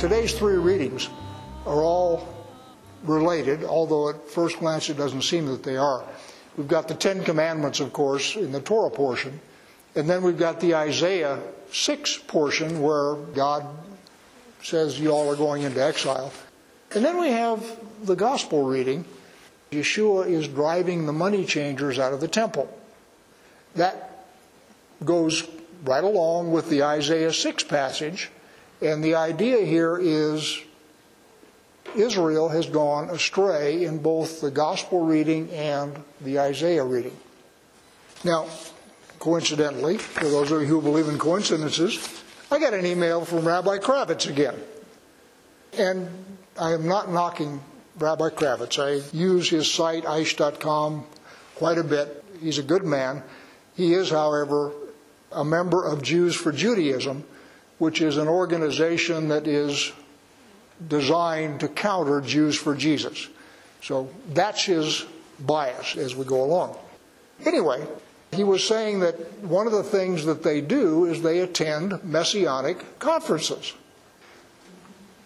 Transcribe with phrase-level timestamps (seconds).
[0.00, 1.10] Today's three readings
[1.66, 2.26] are all
[3.04, 6.02] related, although at first glance it doesn't seem that they are.
[6.56, 9.38] We've got the Ten Commandments, of course, in the Torah portion,
[9.94, 11.38] and then we've got the Isaiah
[11.70, 13.66] 6 portion where God
[14.62, 16.32] says, You all are going into exile.
[16.94, 17.62] And then we have
[18.02, 19.04] the Gospel reading.
[19.70, 22.74] Yeshua is driving the money changers out of the temple.
[23.74, 24.24] That
[25.04, 25.46] goes
[25.84, 28.30] right along with the Isaiah 6 passage,
[28.82, 30.60] and the idea here is
[31.94, 37.16] Israel has gone astray in both the gospel reading and the Isaiah reading.
[38.24, 38.46] Now,
[39.18, 43.78] coincidentally, for those of you who believe in coincidences, I got an email from Rabbi
[43.78, 44.56] Kravitz again.
[45.78, 46.08] And
[46.58, 47.60] I am not knocking
[47.98, 48.78] Rabbi Kravitz.
[48.78, 51.04] I use his site, aish.com,
[51.54, 52.24] quite a bit.
[52.40, 53.22] He's a good man.
[53.76, 54.72] He is, however,
[55.32, 57.24] a member of Jews for Judaism,
[57.80, 59.90] which is an organization that is
[60.86, 63.28] designed to counter Jews for Jesus.
[63.82, 65.04] So that's his
[65.40, 66.76] bias as we go along.
[67.46, 67.86] Anyway,
[68.32, 72.98] he was saying that one of the things that they do is they attend messianic
[72.98, 73.72] conferences.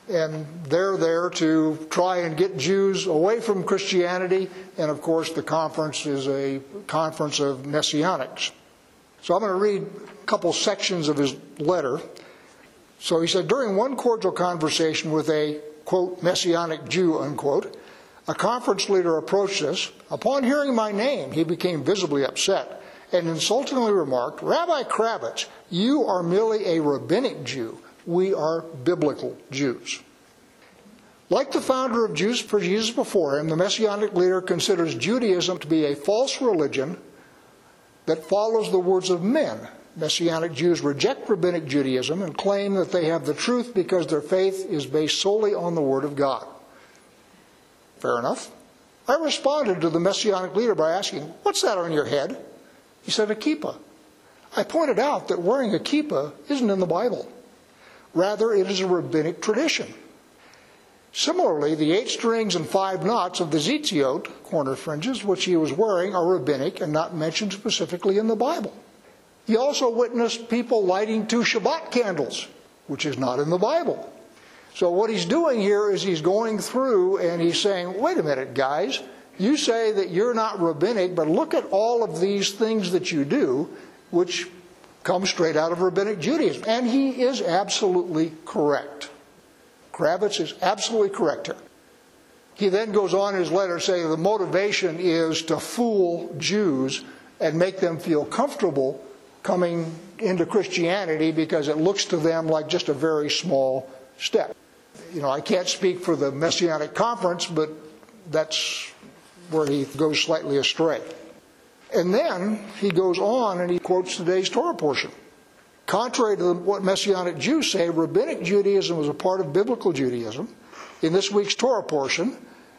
[0.09, 5.43] And they're there to try and get Jews away from Christianity, and of course, the
[5.43, 8.53] conference is a conference of messianics.
[9.23, 12.01] So I'm going to read a couple sections of his letter.
[13.05, 17.77] So he said, during one cordial conversation with a, quote, messianic Jew, unquote,
[18.27, 19.93] a conference leader approached us.
[20.11, 22.81] Upon hearing my name, he became visibly upset
[23.13, 27.79] and insultingly remarked, Rabbi Kravitz, you are merely a rabbinic Jew.
[28.07, 30.01] We are biblical Jews.
[31.29, 35.67] Like the founder of Jews for Jesus before him, the messianic leader considers Judaism to
[35.67, 36.97] be a false religion
[38.07, 39.69] that follows the words of men.
[39.97, 44.67] Messianic Jews reject rabbinic Judaism and claim that they have the truth because their faith
[44.69, 46.47] is based solely on the Word of God.
[47.99, 48.51] Fair enough.
[49.07, 52.37] I responded to the Messianic leader by asking, What's that on your head?
[53.03, 53.77] He said, A kippah.
[54.57, 57.31] I pointed out that wearing a kippah isn't in the Bible.
[58.15, 59.93] Rather, it is a rabbinic tradition.
[61.13, 65.73] Similarly, the eight strings and five knots of the tzitziot, corner fringes, which he was
[65.73, 68.75] wearing, are rabbinic and not mentioned specifically in the Bible.
[69.47, 72.49] He also witnessed people lighting two Shabbat candles,
[72.87, 74.11] which is not in the Bible.
[74.75, 78.55] So, what he's doing here is he's going through and he's saying, wait a minute,
[78.55, 79.01] guys,
[79.39, 83.25] you say that you're not rabbinic, but look at all of these things that you
[83.25, 83.69] do,
[84.11, 84.49] which
[85.05, 86.65] come straight out of rabbinic Judaism.
[86.67, 89.11] And he is absolutely correct.
[89.93, 91.57] Kravitz is absolutely correct here.
[92.55, 97.05] He then goes on in his letter saying the motivation is to fool Jews
[97.41, 99.05] and make them feel comfortable
[99.45, 103.89] coming into Christianity because it looks to them like just a very small
[104.19, 104.57] step.
[105.13, 107.71] You know, I can't speak for the Messianic Conference, but
[108.33, 108.91] that's
[109.51, 111.01] where he goes slightly astray.
[111.95, 115.13] And then he goes on and he quotes today's Torah portion.
[115.87, 120.49] Contrary to what Messianic Jews say, Rabbinic Judaism was a part of biblical Judaism.
[121.03, 122.39] In this week's Torah portion,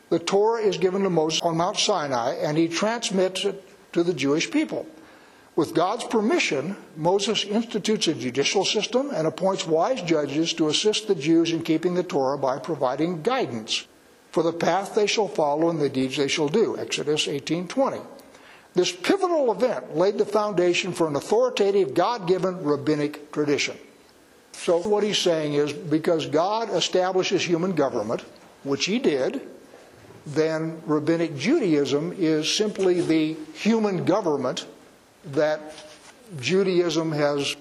[0.09, 4.13] the Torah is given to Moses on Mount Sinai, and he transmits it to the
[4.13, 4.87] Jewish people.
[5.55, 11.15] With God's permission, Moses institutes a judicial system and appoints wise judges to assist the
[11.15, 13.87] Jews in keeping the Torah by providing guidance
[14.35, 16.77] for the path they shall follow and the deeds they shall do.
[16.77, 18.01] Exodus 18:20.
[18.73, 23.77] This pivotal event laid the foundation for an authoritative, God given rabbinic tradition.
[24.51, 28.23] So, what he's saying is because God establishes human government,
[28.65, 29.39] which he did,
[30.25, 34.65] then rabbinic Judaism is simply the human government
[35.27, 35.59] that
[36.39, 37.55] Judaism has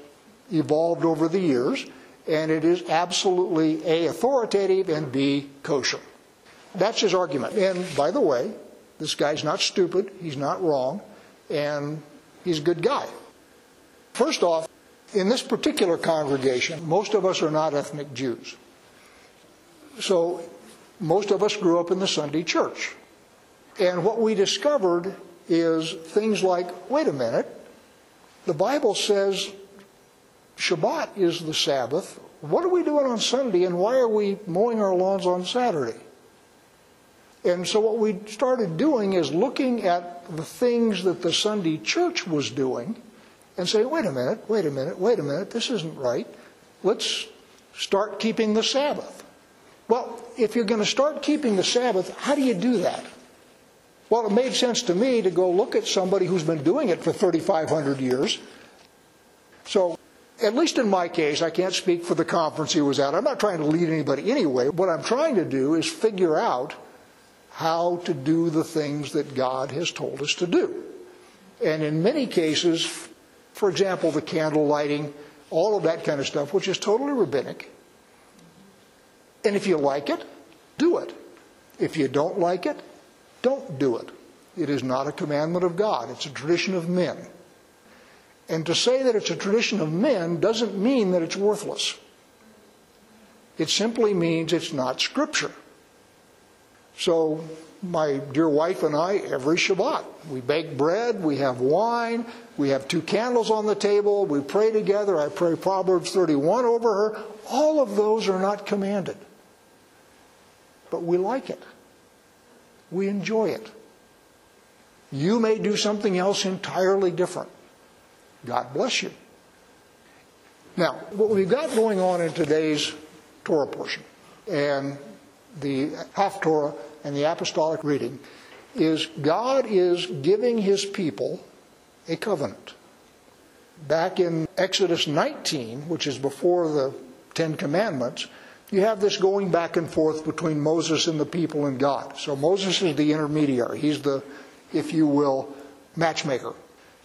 [0.53, 1.85] evolved over the years,
[2.29, 6.01] and it is absolutely A, authoritative, and B, kosher.
[6.75, 7.55] That's his argument.
[7.55, 8.53] And by the way,
[8.99, 11.01] this guy's not stupid, he's not wrong,
[11.51, 12.03] and
[12.45, 13.07] he's a good guy.
[14.13, 14.69] First off,
[15.13, 18.57] in this particular congregation, most of us are not ethnic Jews.
[20.01, 20.43] So
[21.01, 22.95] most of us grew up in the Sunday church.
[23.79, 25.15] And what we discovered
[25.49, 27.49] is things like wait a minute,
[28.47, 29.51] the Bible says
[30.57, 32.21] Shabbat is the Sabbath.
[32.41, 35.99] What are we doing on Sunday and why are we mowing our lawns on Saturday?
[37.45, 42.27] And so what we started doing is looking at the things that the Sunday church
[42.27, 42.97] was doing
[43.57, 46.27] and say, wait a minute, wait a minute, wait a minute, this isn't right.
[46.83, 47.27] Let's
[47.75, 49.25] start keeping the Sabbath.
[49.89, 53.05] Well, if you're going to start keeping the Sabbath, how do you do that?
[54.15, 57.03] Well, it made sense to me to go look at somebody who's been doing it
[57.03, 58.39] for 3,500 years.
[59.65, 59.99] So
[60.41, 63.13] at least in my case, I can't speak for the conference he was at.
[63.13, 64.69] I'm not trying to lead anybody anyway.
[64.69, 66.75] What I'm trying to do is figure out
[67.51, 70.85] how to do the things that God has told us to do.
[71.65, 72.87] And in many cases,
[73.53, 75.13] for example, the candle lighting,
[75.51, 77.69] all of that kind of stuff, which is totally rabbinic.
[79.45, 80.25] And if you like it,
[80.79, 81.13] do it.
[81.81, 82.81] If you don't like it,
[83.45, 84.09] don't do it.
[84.57, 87.17] It is not a commandment of God, it's a tradition of men.
[88.49, 91.97] And to say that it's a tradition of men doesn't mean that it's worthless.
[93.57, 95.53] It simply means it's not scripture.
[96.97, 97.45] So,
[97.83, 102.25] my dear wife and I, every Shabbat, we bake bread, we have wine,
[102.57, 105.21] we have two candles on the table, we pray together.
[105.21, 107.23] I pray Proverbs 31 over her.
[107.51, 109.17] All of those are not commanded.
[110.91, 111.63] But we like it,
[112.91, 113.71] we enjoy it.
[115.11, 117.51] You may do something else entirely different.
[118.45, 119.11] God bless you.
[120.77, 122.93] Now, what we've got going on in today's
[123.45, 124.03] Torah portion
[124.51, 124.99] and
[125.61, 128.19] the Haftorah and the apostolic reading
[128.75, 131.45] is God is giving his people
[132.09, 132.75] a covenant.
[133.87, 136.95] Back in Exodus 19, which is before the
[137.35, 138.27] Ten Commandments,
[138.71, 142.17] you have this going back and forth between Moses and the people and God.
[142.19, 143.79] So Moses is the intermediary.
[143.79, 144.23] He's the,
[144.73, 145.55] if you will,
[145.97, 146.55] matchmaker.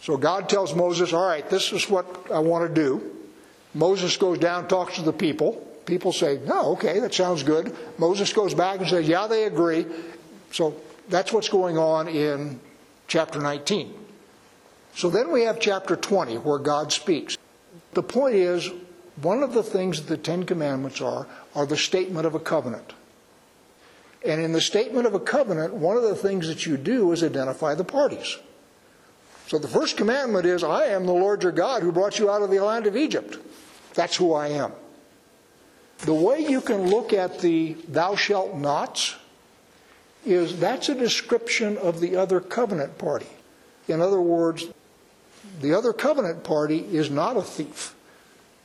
[0.02, 3.16] So God tells Moses, All right, this is what I want to do.
[3.74, 5.54] Moses goes down, talks to the people.
[5.86, 7.76] People say, No, okay, that sounds good.
[7.98, 9.86] Moses goes back and says, Yeah, they agree.
[10.52, 10.76] So
[11.10, 12.60] that's what's going on in
[13.08, 13.94] chapter 19.
[14.96, 17.38] So then we have chapter 20 where God speaks.
[17.94, 18.70] The point is,
[19.22, 22.94] one of the things that the Ten Commandments are, are the statement of a covenant.
[24.26, 27.24] And in the statement of a covenant, one of the things that you do is
[27.24, 28.38] identify the parties.
[29.48, 32.42] So the first commandment is, I am the Lord your God who brought you out
[32.42, 33.38] of the land of Egypt.
[33.96, 34.74] That's who I am.
[36.00, 39.16] The way you can look at the thou shalt nots
[40.26, 43.28] is that's a description of the other covenant party.
[43.88, 44.66] In other words,
[45.62, 47.96] the other covenant party is not a thief,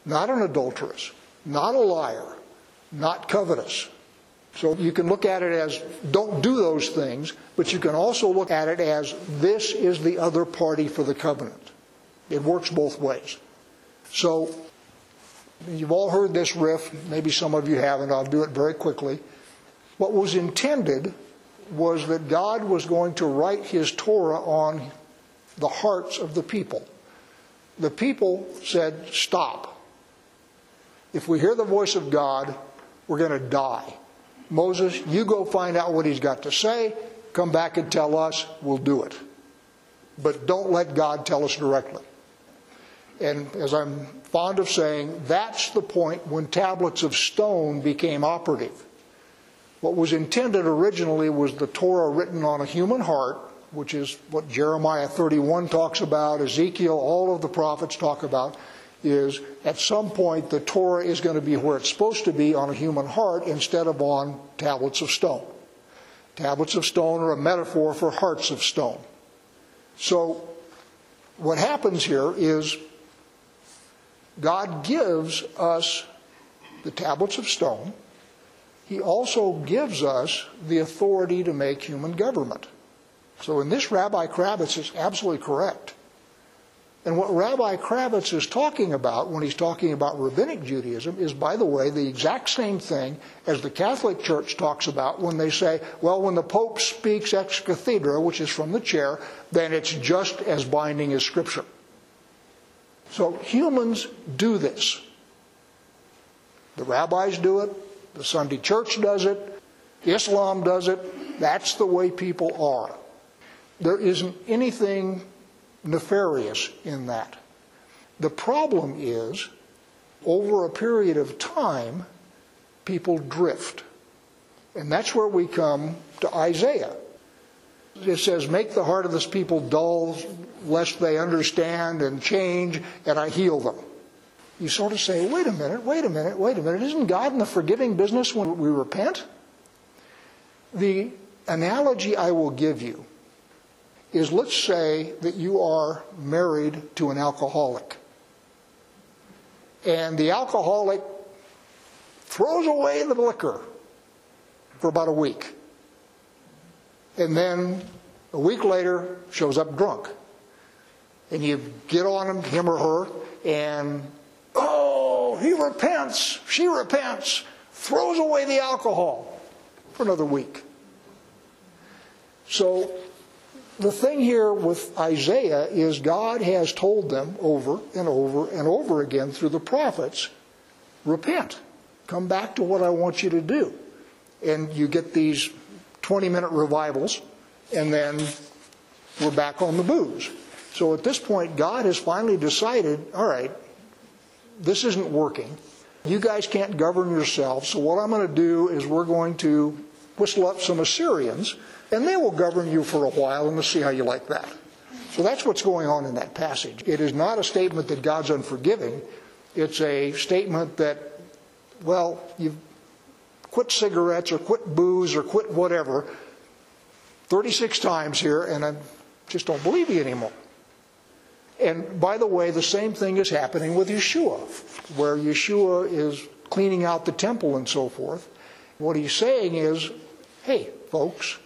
[0.04, 1.12] not an adulteress,
[1.44, 2.36] not a liar,
[2.92, 3.88] not covetous.
[4.56, 5.78] So you can look at it as
[6.10, 10.18] don't do those things, but you can also look at it as this is the
[10.18, 11.70] other party for the covenant.
[12.30, 13.36] It works both ways.
[14.10, 14.54] So
[15.68, 19.18] you've all heard this riff, maybe some of you haven't, I'll do it very quickly.
[19.98, 21.12] What was intended
[21.72, 24.90] was that God was going to write his Torah on
[25.58, 26.86] the hearts of the people.
[27.78, 29.73] The people said, Stop.
[31.14, 32.54] If we hear the voice of God,
[33.06, 33.94] we're going to die.
[34.50, 36.92] Moses, you go find out what he's got to say,
[37.32, 39.16] come back and tell us, we'll do it.
[40.20, 42.02] But don't let God tell us directly.
[43.20, 48.84] And as I'm fond of saying, that's the point when tablets of stone became operative.
[49.80, 53.38] What was intended originally was the Torah written on a human heart,
[53.70, 58.56] which is what Jeremiah 31 talks about, Ezekiel, all of the prophets talk about
[59.04, 62.54] is at some point the Torah is going to be where it's supposed to be
[62.54, 65.46] on a human heart instead of on tablets of stone.
[66.36, 68.98] Tablets of stone are a metaphor for hearts of stone.
[69.96, 70.48] So
[71.36, 72.76] what happens here is
[74.40, 76.04] God gives us
[76.82, 77.92] the tablets of stone.
[78.86, 82.66] He also gives us the authority to make human government.
[83.40, 85.94] So in this, Rabbi Kravitz is absolutely correct.
[87.04, 91.54] And what Rabbi Kravitz is talking about when he's talking about rabbinic Judaism is, by
[91.56, 95.82] the way, the exact same thing as the Catholic Church talks about when they say,
[96.00, 99.18] well, when the Pope speaks ex cathedra, which is from the chair,
[99.52, 101.66] then it's just as binding as Scripture.
[103.10, 104.06] So humans
[104.36, 105.02] do this.
[106.76, 109.62] The rabbis do it, the Sunday church does it,
[110.04, 111.38] Islam does it.
[111.38, 112.96] That's the way people are.
[113.80, 115.22] There isn't anything
[115.84, 117.36] nefarious in that.
[118.20, 119.48] The problem is,
[120.24, 122.06] over a period of time,
[122.84, 123.84] people drift.
[124.74, 126.96] And that's where we come to Isaiah.
[127.94, 130.16] It says, Make the heart of this people dull,
[130.64, 133.76] lest they understand and change, and I heal them.
[134.58, 136.82] You sort of say, Wait a minute, wait a minute, wait a minute.
[136.82, 139.24] Isn't God in the forgiving business when we repent?
[140.72, 141.10] The
[141.46, 143.04] analogy I will give you
[144.14, 147.96] is let's say that you are married to an alcoholic.
[149.84, 151.02] And the alcoholic
[152.20, 153.60] throws away the liquor
[154.78, 155.54] for about a week.
[157.18, 157.82] And then
[158.32, 160.08] a week later shows up drunk.
[161.30, 163.12] And you get on him, him or her,
[163.44, 164.02] and
[164.54, 169.40] Oh, he repents, she repents, throws away the alcohol
[169.94, 170.62] for another week.
[172.48, 172.90] So
[173.78, 179.02] the thing here with Isaiah is God has told them over and over and over
[179.02, 180.28] again through the prophets
[181.04, 181.60] repent,
[182.06, 183.74] come back to what I want you to do.
[184.46, 185.50] And you get these
[186.02, 187.20] 20 minute revivals,
[187.74, 188.22] and then
[189.20, 190.30] we're back on the booze.
[190.74, 193.50] So at this point, God has finally decided all right,
[194.60, 195.56] this isn't working.
[196.04, 199.78] You guys can't govern yourselves, so what I'm going to do is we're going to
[200.18, 201.56] whistle up some Assyrians,
[201.92, 204.48] and they will govern you for a while, and we'll see how you like that.
[205.10, 206.82] So that's what's going on in that passage.
[206.86, 209.00] It is not a statement that God's unforgiving.
[209.54, 210.98] It's a statement that,
[211.84, 212.56] well, you've
[213.50, 216.08] quit cigarettes or quit booze or quit whatever
[217.28, 218.74] 36 times here, and I
[219.28, 220.32] just don't believe you anymore.
[221.60, 224.40] And by the way, the same thing is happening with Yeshua,
[224.96, 228.28] where Yeshua is cleaning out the temple and so forth.
[228.78, 229.90] What he's saying is,
[230.42, 231.38] hey, folks,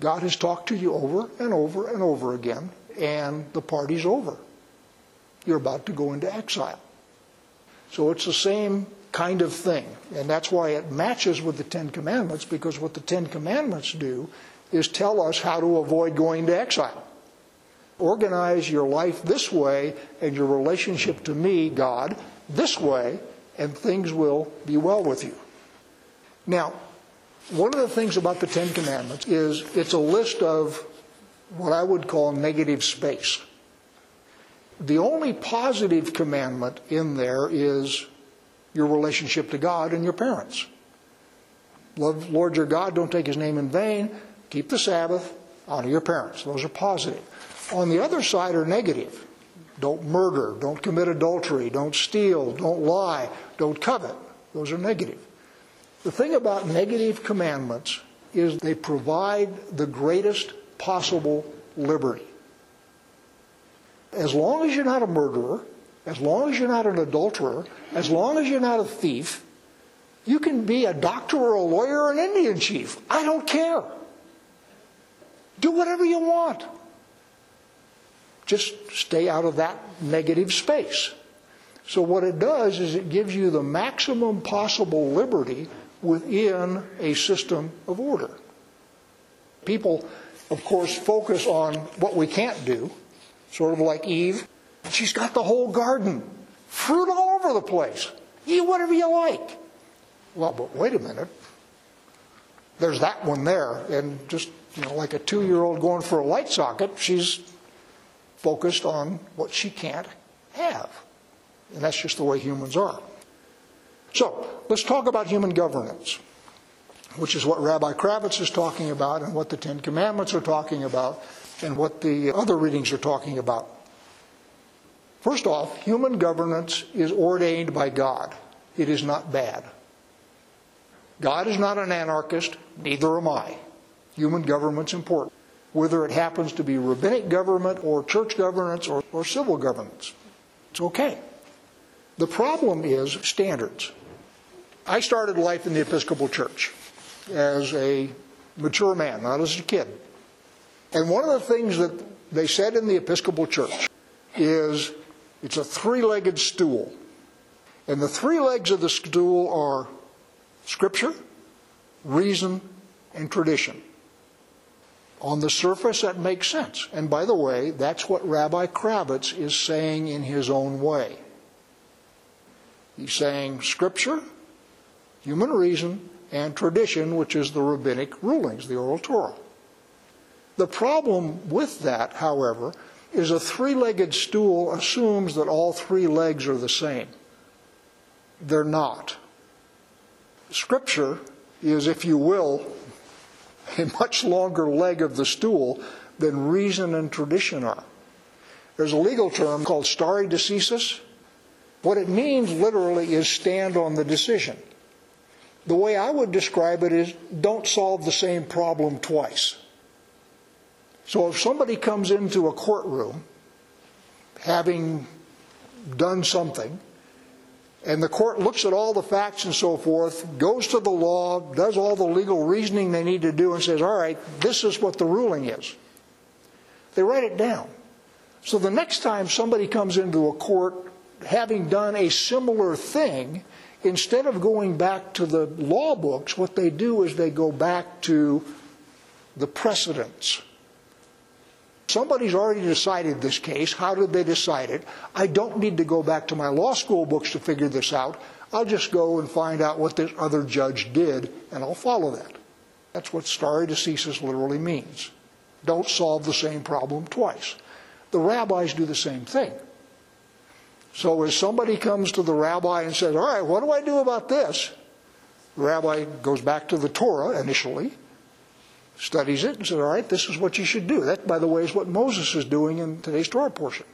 [0.00, 4.36] God has talked to you over and over and over again, and the party's over.
[5.46, 6.78] You're about to go into exile.
[7.90, 9.86] So it's the same kind of thing.
[10.14, 14.28] And that's why it matches with the Ten Commandments, because what the Ten Commandments do
[14.72, 17.04] is tell us how to avoid going to exile.
[17.98, 22.16] Organize your life this way and your relationship to me, God,
[22.48, 23.20] this way,
[23.56, 25.34] and things will be well with you.
[26.46, 26.72] Now,
[27.50, 30.84] one of the things about the Ten Commandments is it's a list of
[31.56, 33.40] what I would call negative space.
[34.80, 38.06] The only positive commandment in there is
[38.72, 40.66] your relationship to God and your parents.
[41.96, 44.10] Love Lord your God, don't take his name in vain,
[44.50, 45.32] keep the Sabbath,
[45.68, 46.42] honor your parents.
[46.42, 47.22] Those are positive.
[47.72, 49.26] On the other side are negative.
[49.80, 54.14] Don't murder, don't commit adultery, don't steal, don't lie, don't covet.
[54.52, 55.18] Those are negative.
[56.04, 58.00] The thing about negative commandments
[58.34, 62.26] is they provide the greatest possible liberty.
[64.12, 65.62] As long as you're not a murderer,
[66.04, 69.42] as long as you're not an adulterer, as long as you're not a thief,
[70.26, 72.98] you can be a doctor or a lawyer or an Indian chief.
[73.10, 73.82] I don't care.
[75.58, 76.64] Do whatever you want.
[78.44, 81.14] Just stay out of that negative space.
[81.86, 85.68] So, what it does is it gives you the maximum possible liberty
[86.04, 88.30] within a system of order.
[89.64, 90.08] People,
[90.50, 92.90] of course, focus on what we can't do,
[93.50, 94.46] sort of like Eve.
[94.90, 96.22] She's got the whole garden,
[96.68, 98.10] fruit all over the place.
[98.46, 99.58] Eat whatever you like.
[100.34, 101.28] Well, but wait a minute.
[102.78, 106.48] There's that one there, and just you know, like a two-year-old going for a light
[106.48, 107.40] socket, she's
[108.36, 110.06] focused on what she can't
[110.52, 110.90] have,
[111.72, 113.00] and that's just the way humans are.
[114.14, 116.20] So let's talk about human governance,
[117.16, 120.84] which is what Rabbi Kravitz is talking about, and what the Ten Commandments are talking
[120.84, 121.22] about,
[121.62, 123.68] and what the other readings are talking about.
[125.20, 128.34] First off, human governance is ordained by God.
[128.76, 129.64] It is not bad.
[131.20, 133.56] God is not an anarchist, neither am I.
[134.14, 135.32] Human government's important,
[135.72, 140.12] whether it happens to be rabbinic government or church governance or, or civil governance.
[140.70, 141.18] It's okay.
[142.18, 143.90] The problem is standards.
[144.86, 146.72] I started life in the Episcopal Church
[147.32, 148.10] as a
[148.56, 149.88] mature man, not as a kid.
[150.92, 153.88] And one of the things that they said in the Episcopal Church
[154.36, 154.92] is
[155.42, 156.92] it's a three legged stool.
[157.88, 159.88] And the three legs of the stool are
[160.66, 161.14] Scripture,
[162.04, 162.60] reason,
[163.14, 163.82] and tradition.
[165.20, 166.88] On the surface, that makes sense.
[166.92, 171.16] And by the way, that's what Rabbi Kravitz is saying in his own way.
[172.96, 174.20] He's saying Scripture,
[175.24, 179.34] human reason, and tradition, which is the rabbinic rulings, the oral Torah.
[180.56, 182.72] The problem with that, however,
[183.12, 187.08] is a three legged stool assumes that all three legs are the same.
[188.40, 189.16] They're not.
[190.50, 191.18] Scripture
[191.62, 192.66] is, if you will,
[193.78, 195.82] a much longer leg of the stool
[196.18, 197.84] than reason and tradition are.
[198.76, 201.00] There's a legal term called stare decisis.
[201.82, 204.56] What it means literally is stand on the decision.
[205.66, 209.56] The way I would describe it is don't solve the same problem twice.
[211.06, 213.24] So if somebody comes into a courtroom
[214.40, 215.06] having
[215.96, 216.78] done something,
[217.86, 221.40] and the court looks at all the facts and so forth, goes to the law,
[221.54, 224.80] does all the legal reasoning they need to do, and says, All right, this is
[224.80, 225.74] what the ruling is.
[226.94, 227.68] They write it down.
[228.42, 230.74] So the next time somebody comes into a court
[231.26, 233.44] having done a similar thing,
[233.84, 238.00] instead of going back to the law books, what they do is they go back
[238.02, 238.44] to
[239.36, 240.42] the precedents.
[241.88, 243.72] Somebody's already decided this case.
[243.72, 244.84] How did they decide it?
[245.14, 248.20] I don't need to go back to my law school books to figure this out.
[248.52, 252.32] I'll just go and find out what this other judge did, and I'll follow that.
[252.92, 255.10] That's what stare decisis literally means.
[255.64, 257.56] Don't solve the same problem twice.
[258.12, 259.52] The rabbis do the same thing.
[260.94, 263.98] So as somebody comes to the rabbi and says, All right, what do I do
[263.98, 264.72] about this?
[265.56, 267.92] The rabbi goes back to the Torah initially,
[268.96, 271.00] studies it, and says, All right, this is what you should do.
[271.00, 273.86] That, by the way, is what Moses is doing in today's Torah portion.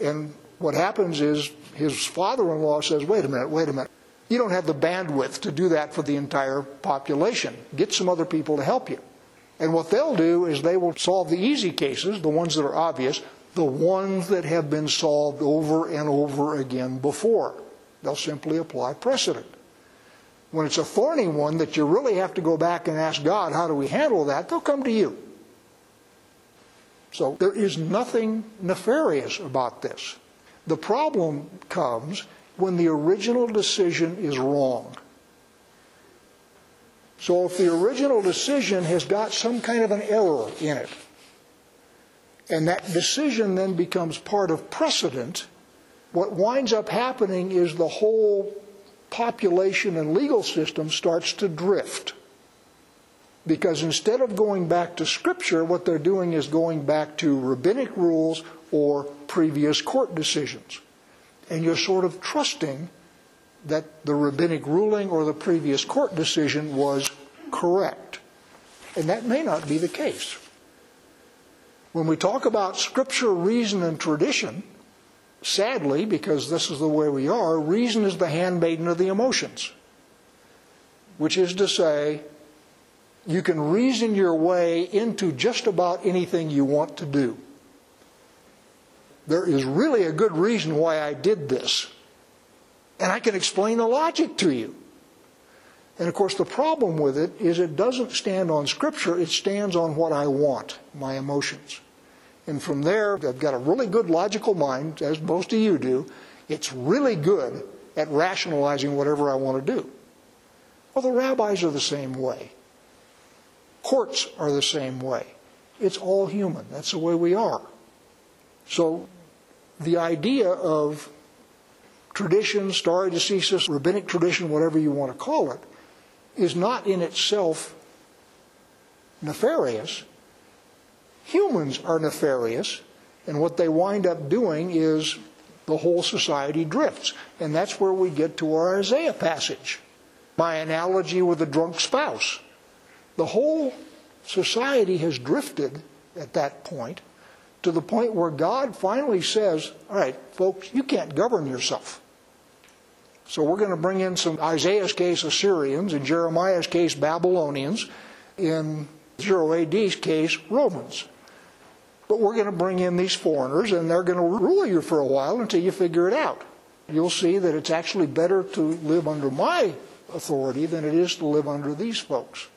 [0.00, 3.90] And what happens is his father in law says, Wait a minute, wait a minute.
[4.30, 7.54] You don't have the bandwidth to do that for the entire population.
[7.76, 8.98] Get some other people to help you.
[9.60, 12.74] And what they'll do is they will solve the easy cases, the ones that are
[12.74, 13.20] obvious,
[13.54, 17.54] the ones that have been solved over and over again before.
[18.02, 19.46] They'll simply apply precedent.
[20.50, 23.52] When it's a thorny one that you really have to go back and ask God,
[23.52, 24.48] how do we handle that?
[24.48, 25.16] They'll come to you.
[27.12, 30.16] So there is nothing nefarious about this.
[30.66, 32.24] The problem comes
[32.56, 34.96] when the original decision is wrong.
[37.18, 40.88] So if the original decision has got some kind of an error in it,
[42.48, 45.46] and that decision then becomes part of precedent,
[46.12, 48.54] what winds up happening is the whole
[49.10, 52.14] population and legal system starts to drift.
[53.46, 57.96] Because instead of going back to Scripture, what they're doing is going back to rabbinic
[57.96, 60.80] rules or previous court decisions.
[61.50, 62.88] And you're sort of trusting
[63.66, 67.10] that the rabbinic ruling or the previous court decision was
[67.50, 68.20] correct.
[68.96, 70.36] And that may not be the case.
[71.92, 74.62] When we talk about scripture, reason, and tradition,
[75.42, 79.72] sadly, because this is the way we are, reason is the handmaiden of the emotions.
[81.18, 82.22] Which is to say,
[83.26, 87.36] you can reason your way into just about anything you want to do.
[89.26, 91.86] There is really a good reason why I did this.
[92.98, 94.74] And I can explain the logic to you.
[95.98, 99.76] And of course, the problem with it is it doesn't stand on Scripture, it stands
[99.76, 101.80] on what I want, my emotions.
[102.46, 106.10] And from there, I've got a really good logical mind, as most of you do.
[106.48, 107.62] It's really good
[107.96, 109.90] at rationalizing whatever I want to do.
[110.94, 112.52] Well, the rabbis are the same way.
[113.82, 115.26] Courts are the same way.
[115.80, 116.66] It's all human.
[116.70, 117.62] That's the way we are.
[118.66, 119.08] So
[119.80, 121.08] the idea of
[122.14, 125.60] tradition, stare decisis, rabbinic tradition, whatever you want to call it,
[126.36, 127.74] is not in itself
[129.20, 130.04] nefarious.
[131.24, 132.80] Humans are nefarious,
[133.26, 135.18] and what they wind up doing is
[135.66, 137.14] the whole society drifts.
[137.40, 139.78] And that's where we get to our Isaiah passage.
[140.36, 142.40] My analogy with a drunk spouse.
[143.16, 143.72] The whole
[144.24, 145.82] society has drifted
[146.16, 147.00] at that point
[147.62, 152.01] to the point where God finally says, All right, folks, you can't govern yourself.
[153.32, 157.88] So we're going to bring in some Isaiah's case Assyrians, in Jeremiah's case Babylonians,
[158.36, 158.86] in
[159.22, 161.08] 0 AD's case Romans.
[162.08, 164.98] But we're going to bring in these foreigners and they're going to rule you for
[164.98, 166.42] a while until you figure it out.
[166.90, 169.72] You'll see that it's actually better to live under my
[170.12, 172.48] authority than it is to live under these folks.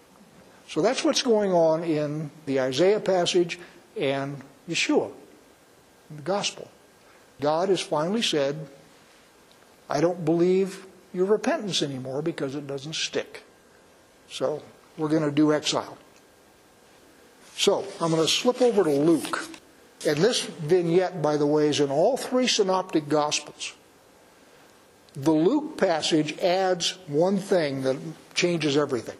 [0.68, 3.60] So that's what's going on in the Isaiah passage
[3.98, 5.10] and Yeshua,
[6.10, 6.70] in the gospel.
[7.40, 8.68] God has finally said,
[9.89, 13.43] I don't believe your repentance anymore because it doesn't stick.
[14.30, 14.62] So
[14.98, 15.98] we're going to do exile.
[17.56, 19.48] So I'm going to slip over to Luke.
[20.06, 23.74] And this vignette, by the way, is in all three synoptic gospels.
[25.15, 27.98] The Luke passage adds one thing that
[28.34, 29.17] changes everything.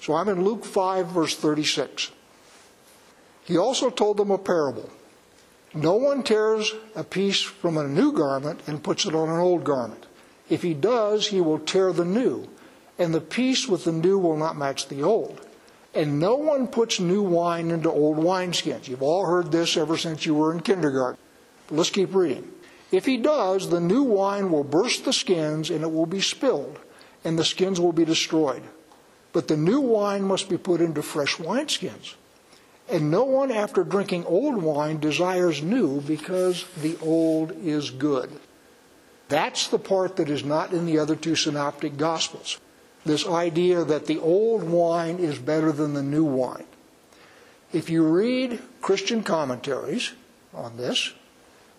[0.00, 2.10] So I'm in Luke 5, verse 36.
[3.44, 4.88] He also told them a parable.
[5.74, 9.62] No one tears a piece from a new garment and puts it on an old
[9.62, 10.06] garment.
[10.48, 12.48] If he does, he will tear the new,
[12.98, 15.46] and the piece with the new will not match the old.
[15.94, 18.88] And no one puts new wine into old wineskins.
[18.88, 21.18] You've all heard this ever since you were in kindergarten.
[21.68, 22.50] But let's keep reading.
[22.90, 26.80] If he does, the new wine will burst the skins and it will be spilled,
[27.22, 28.62] and the skins will be destroyed.
[29.32, 32.14] But the new wine must be put into fresh wineskins.
[32.90, 38.30] And no one, after drinking old wine, desires new because the old is good.
[39.28, 42.58] That's the part that is not in the other two synoptic gospels.
[43.04, 46.66] This idea that the old wine is better than the new wine.
[47.72, 50.12] If you read Christian commentaries
[50.52, 51.14] on this,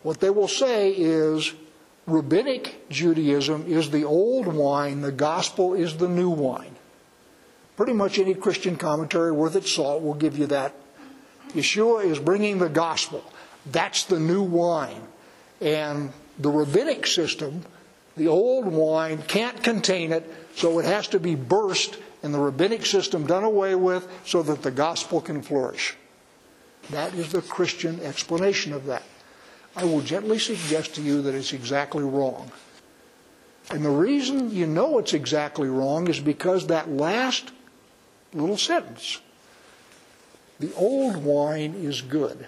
[0.04, 1.54] what they will say is
[2.08, 6.76] Rabbinic Judaism is the old wine, the gospel is the new wine.
[7.76, 10.74] Pretty much any Christian commentary worth its salt will give you that.
[11.54, 13.24] Yeshua is bringing the gospel.
[13.66, 15.02] That's the new wine.
[15.60, 17.64] And the rabbinic system,
[18.18, 22.86] the old wine, can't contain it, so it has to be burst and the rabbinic
[22.86, 25.96] system done away with so that the gospel can flourish.
[26.90, 29.04] That is the Christian explanation of that.
[29.76, 32.52] I will gently suggest to you that it's exactly wrong.
[33.70, 37.52] And the reason you know it's exactly wrong is because that last
[38.34, 39.20] little sentence
[40.62, 42.48] the old wine is good.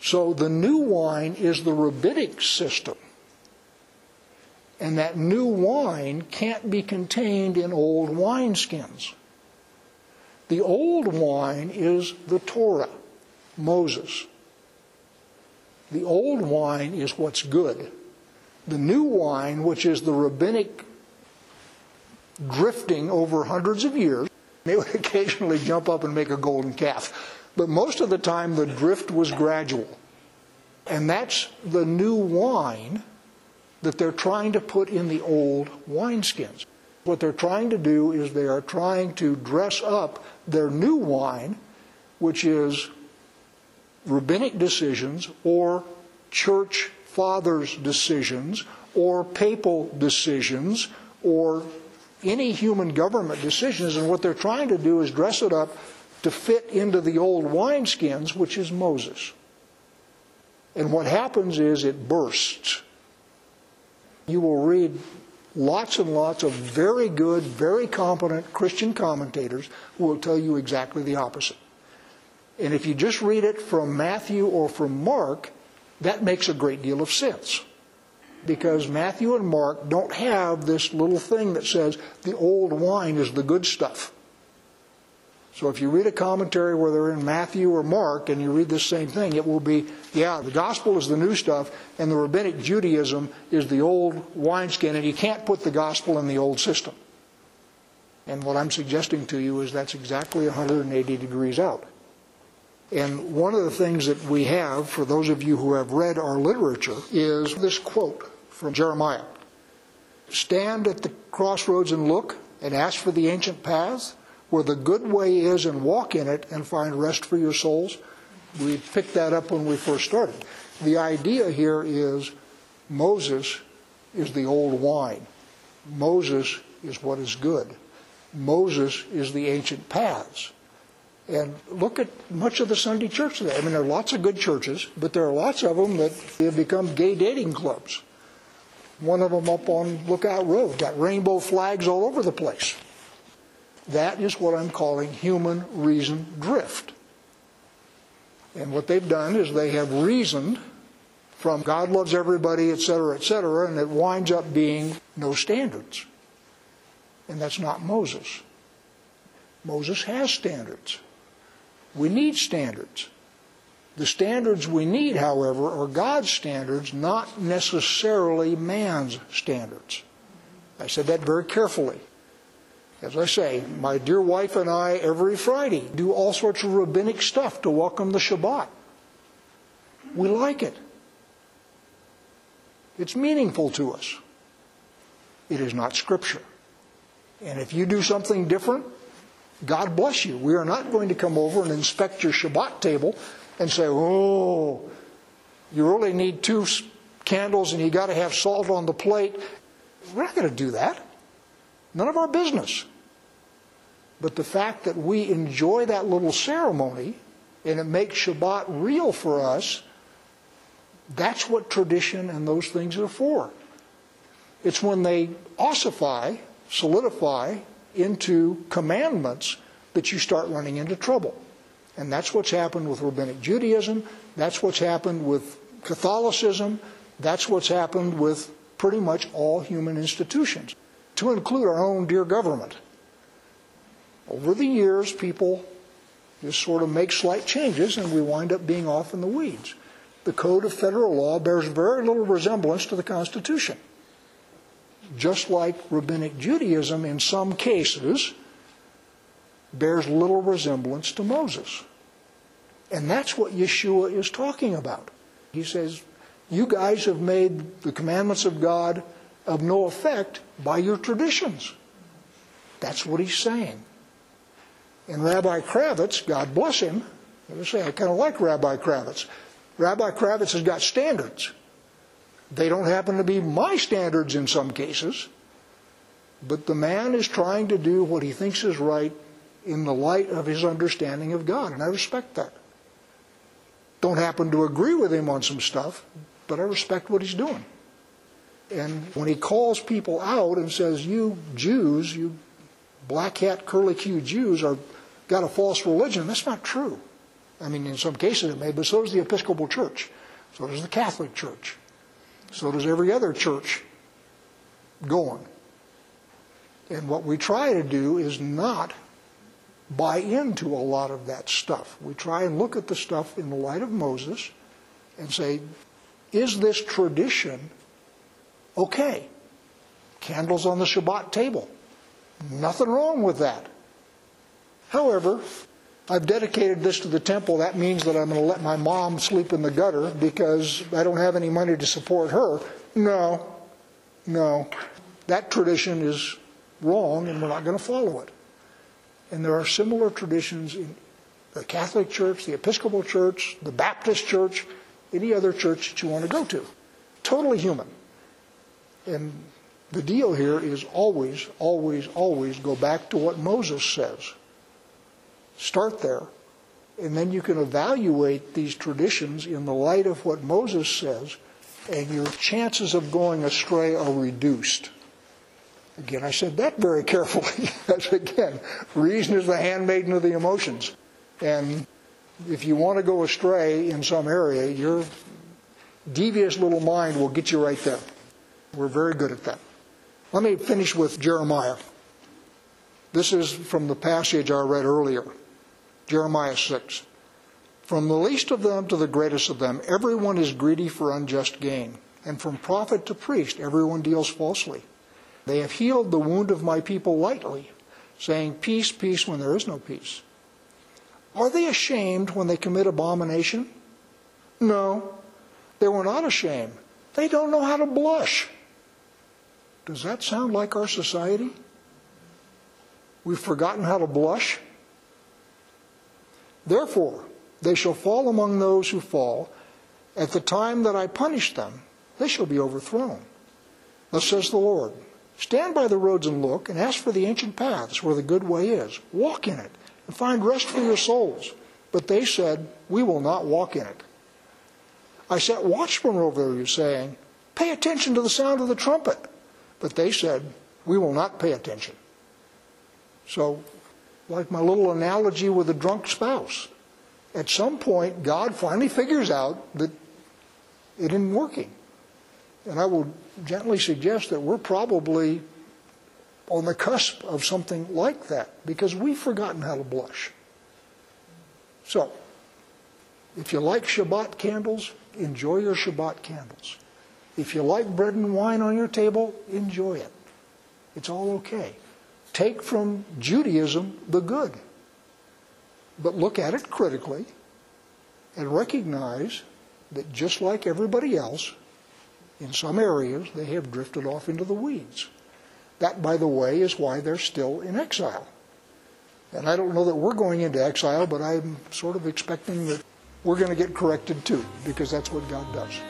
[0.00, 2.96] So the new wine is the rabbinic system.
[4.80, 9.14] And that new wine can't be contained in old wineskins.
[10.48, 12.88] The old wine is the Torah,
[13.56, 14.26] Moses.
[15.92, 17.92] The old wine is what's good.
[18.66, 20.84] The new wine, which is the rabbinic
[22.48, 24.28] drifting over hundreds of years,
[24.64, 27.38] they would occasionally jump up and make a golden calf.
[27.56, 29.98] But most of the time, the drift was gradual.
[30.86, 33.02] And that's the new wine
[33.82, 36.64] that they're trying to put in the old wineskins.
[37.04, 41.56] What they're trying to do is they are trying to dress up their new wine,
[42.20, 42.90] which is
[44.06, 45.84] rabbinic decisions or
[46.30, 50.88] church fathers' decisions or papal decisions
[51.22, 51.64] or
[52.24, 53.96] any human government decisions.
[53.96, 55.76] And what they're trying to do is dress it up
[56.22, 59.32] to fit into the old wineskins, which is Moses.
[60.74, 62.82] And what happens is it bursts.
[64.26, 64.98] You will read
[65.54, 71.02] lots and lots of very good, very competent Christian commentators who will tell you exactly
[71.02, 71.56] the opposite.
[72.58, 75.50] And if you just read it from Matthew or from Mark,
[76.00, 77.62] that makes a great deal of sense.
[78.44, 83.32] Because Matthew and Mark don't have this little thing that says the old wine is
[83.32, 84.12] the good stuff.
[85.54, 88.70] So if you read a commentary where they're in Matthew or Mark and you read
[88.70, 92.16] this same thing, it will be, yeah, the gospel is the new stuff and the
[92.16, 96.58] rabbinic Judaism is the old wineskin and you can't put the gospel in the old
[96.58, 96.94] system.
[98.26, 101.84] And what I'm suggesting to you is that's exactly 180 degrees out.
[102.90, 106.18] And one of the things that we have, for those of you who have read
[106.18, 108.30] our literature, is this quote
[108.62, 109.24] from Jeremiah
[110.30, 114.14] Stand at the crossroads and look and ask for the ancient paths
[114.50, 117.98] where the good way is and walk in it and find rest for your souls.
[118.60, 120.34] We picked that up when we first started.
[120.82, 122.30] The idea here is
[122.88, 123.60] Moses
[124.14, 125.26] is the old wine.
[125.94, 127.74] Moses is what is good.
[128.32, 130.52] Moses is the ancient paths.
[131.28, 133.56] And look at much of the Sunday church today.
[133.56, 136.12] I mean, there are lots of good churches, but there are lots of them that
[136.38, 138.02] have become gay dating clubs.
[139.02, 142.76] One of them up on Lookout Road got rainbow flags all over the place.
[143.88, 146.92] That is what I'm calling human reason drift.
[148.54, 150.60] And what they've done is they have reasoned
[151.36, 156.06] from God loves everybody, et cetera, et cetera, and it winds up being no standards.
[157.28, 158.42] And that's not Moses.
[159.64, 161.00] Moses has standards.
[161.96, 163.08] We need standards.
[163.96, 170.02] The standards we need, however, are God's standards, not necessarily man's standards.
[170.80, 172.00] I said that very carefully.
[173.02, 177.20] As I say, my dear wife and I every Friday do all sorts of rabbinic
[177.20, 178.68] stuff to welcome the Shabbat.
[180.14, 180.76] We like it.
[182.98, 184.16] It's meaningful to us.
[185.50, 186.42] It is not Scripture.
[187.44, 188.86] And if you do something different,
[189.66, 190.38] God bless you.
[190.38, 193.16] We are not going to come over and inspect your Shabbat table
[193.62, 194.90] and say, oh,
[195.72, 196.66] you really need two
[197.24, 199.36] candles and you got to have salt on the plate.
[200.12, 201.00] We're not going to do that.
[201.94, 202.84] None of our business.
[204.20, 207.14] But the fact that we enjoy that little ceremony
[207.64, 209.82] and it makes Shabbat real for us,
[211.14, 213.50] that's what tradition and those things are for.
[214.64, 216.36] It's when they ossify,
[216.68, 217.58] solidify
[217.94, 219.56] into commandments
[219.94, 221.40] that you start running into trouble.
[221.96, 224.04] And that's what's happened with Rabbinic Judaism.
[224.36, 226.80] That's what's happened with Catholicism.
[227.20, 230.74] That's what's happened with pretty much all human institutions,
[231.16, 232.74] to include our own dear government.
[234.28, 235.64] Over the years, people
[236.40, 239.74] just sort of make slight changes and we wind up being off in the weeds.
[240.24, 243.78] The Code of Federal Law bears very little resemblance to the Constitution.
[245.16, 248.34] Just like Rabbinic Judaism, in some cases,
[249.72, 251.84] bears little resemblance to Moses.
[252.90, 255.10] And that's what Yeshua is talking about.
[255.52, 256.02] He says,
[256.50, 259.02] You guys have made the commandments of God
[259.46, 261.72] of no effect by your traditions.
[262.80, 263.82] That's what he's saying.
[265.08, 267.04] And Rabbi Kravitz, God bless him,
[267.50, 269.26] I say I kind of like Rabbi Kravitz.
[269.78, 271.52] Rabbi Kravitz has got standards.
[272.50, 275.28] They don't happen to be my standards in some cases,
[276.46, 279.12] but the man is trying to do what he thinks is right
[279.64, 282.52] in the light of his understanding of God, and I respect that.
[284.00, 286.04] Don't happen to agree with him on some stuff,
[286.48, 287.64] but I respect what he's doing.
[288.70, 292.36] And when he calls people out and says, You Jews, you
[293.06, 294.78] black hat, curly Q Jews, are
[295.28, 296.98] got a false religion, that's not true.
[297.60, 300.10] I mean, in some cases it may, but so does the Episcopal Church.
[300.54, 301.76] So does the Catholic Church.
[302.50, 303.82] So does every other church
[305.06, 305.44] going.
[306.90, 308.92] And what we try to do is not
[309.96, 311.96] buy into a lot of that stuff.
[312.00, 314.50] We try and look at the stuff in the light of Moses
[315.18, 315.60] and say,
[316.32, 317.70] is this tradition
[318.76, 319.28] okay?
[320.20, 321.68] Candles on the Shabbat table.
[322.50, 323.66] Nothing wrong with that.
[324.88, 325.40] However,
[326.08, 327.58] I've dedicated this to the temple.
[327.58, 331.02] That means that I'm going to let my mom sleep in the gutter because I
[331.04, 332.60] don't have any money to support her.
[332.94, 333.46] No,
[334.26, 334.68] no.
[335.28, 336.36] That tradition is
[336.80, 338.30] wrong and we're not going to follow it.
[339.32, 340.94] And there are similar traditions in
[341.54, 344.66] the Catholic Church, the Episcopal Church, the Baptist Church,
[345.12, 346.64] any other church that you want to go to.
[347.22, 347.88] Totally human.
[349.06, 349.32] And
[349.90, 354.32] the deal here is always, always, always go back to what Moses says.
[355.56, 356.22] Start there.
[357.00, 361.36] And then you can evaluate these traditions in the light of what Moses says,
[361.90, 364.90] and your chances of going astray are reduced.
[365.98, 367.68] Again, I said that very carefully.
[367.86, 368.60] That's again,
[368.94, 370.96] reason is the handmaiden of the emotions.
[371.40, 371.86] And
[372.48, 375.04] if you want to go astray in some area, your
[376.12, 377.98] devious little mind will get you right there.
[378.74, 379.58] We're very good at that.
[380.32, 381.76] Let me finish with Jeremiah.
[383.12, 385.24] This is from the passage I read earlier
[386.06, 387.06] Jeremiah 6.
[387.82, 391.60] From the least of them to the greatest of them, everyone is greedy for unjust
[391.60, 391.98] gain.
[392.24, 394.82] And from prophet to priest, everyone deals falsely.
[395.46, 397.70] They have healed the wound of my people lightly,
[398.18, 400.22] saying, Peace, peace, when there is no peace.
[401.34, 403.68] Are they ashamed when they commit abomination?
[404.60, 405.14] No,
[405.80, 406.74] they were not ashamed.
[407.14, 408.48] They don't know how to blush.
[409.84, 411.50] Does that sound like our society?
[413.24, 414.58] We've forgotten how to blush?
[416.66, 417.24] Therefore,
[417.60, 419.50] they shall fall among those who fall.
[420.16, 421.82] At the time that I punish them,
[422.18, 423.22] they shall be overthrown.
[424.10, 424.92] Thus says the Lord
[425.42, 428.44] Stand by the roads and look, and ask for the ancient paths where the good
[428.44, 429.00] way is.
[429.12, 429.72] Walk in it,
[430.06, 431.50] and find rest for your souls.
[431.90, 434.04] But they said, We will not walk in it.
[435.28, 437.16] I set watchmen over you, saying,
[437.56, 439.18] Pay attention to the sound of the trumpet.
[439.80, 440.44] But they said,
[440.86, 441.96] We will not pay attention.
[443.26, 443.64] So,
[444.28, 446.68] like my little analogy with a drunk spouse,
[447.34, 449.90] at some point, God finally figures out that
[451.00, 451.72] it isn't working.
[452.68, 453.12] And I will
[453.44, 455.42] gently suggest that we're probably
[456.48, 460.30] on the cusp of something like that because we've forgotten how to blush.
[461.84, 462.12] So,
[463.36, 466.76] if you like Shabbat candles, enjoy your Shabbat candles.
[467.36, 470.12] If you like bread and wine on your table, enjoy it.
[470.94, 471.74] It's all okay.
[472.32, 474.52] Take from Judaism the good,
[475.98, 477.24] but look at it critically
[478.36, 479.42] and recognize
[479.92, 481.52] that just like everybody else,
[482.42, 485.08] in some areas they have drifted off into the weeds.
[485.78, 488.26] That, by the way, is why they're still in exile.
[489.32, 492.82] And I don't know that we're going into exile, but I'm sort of expecting that
[493.24, 495.80] we're going to get corrected too, because that's what God does.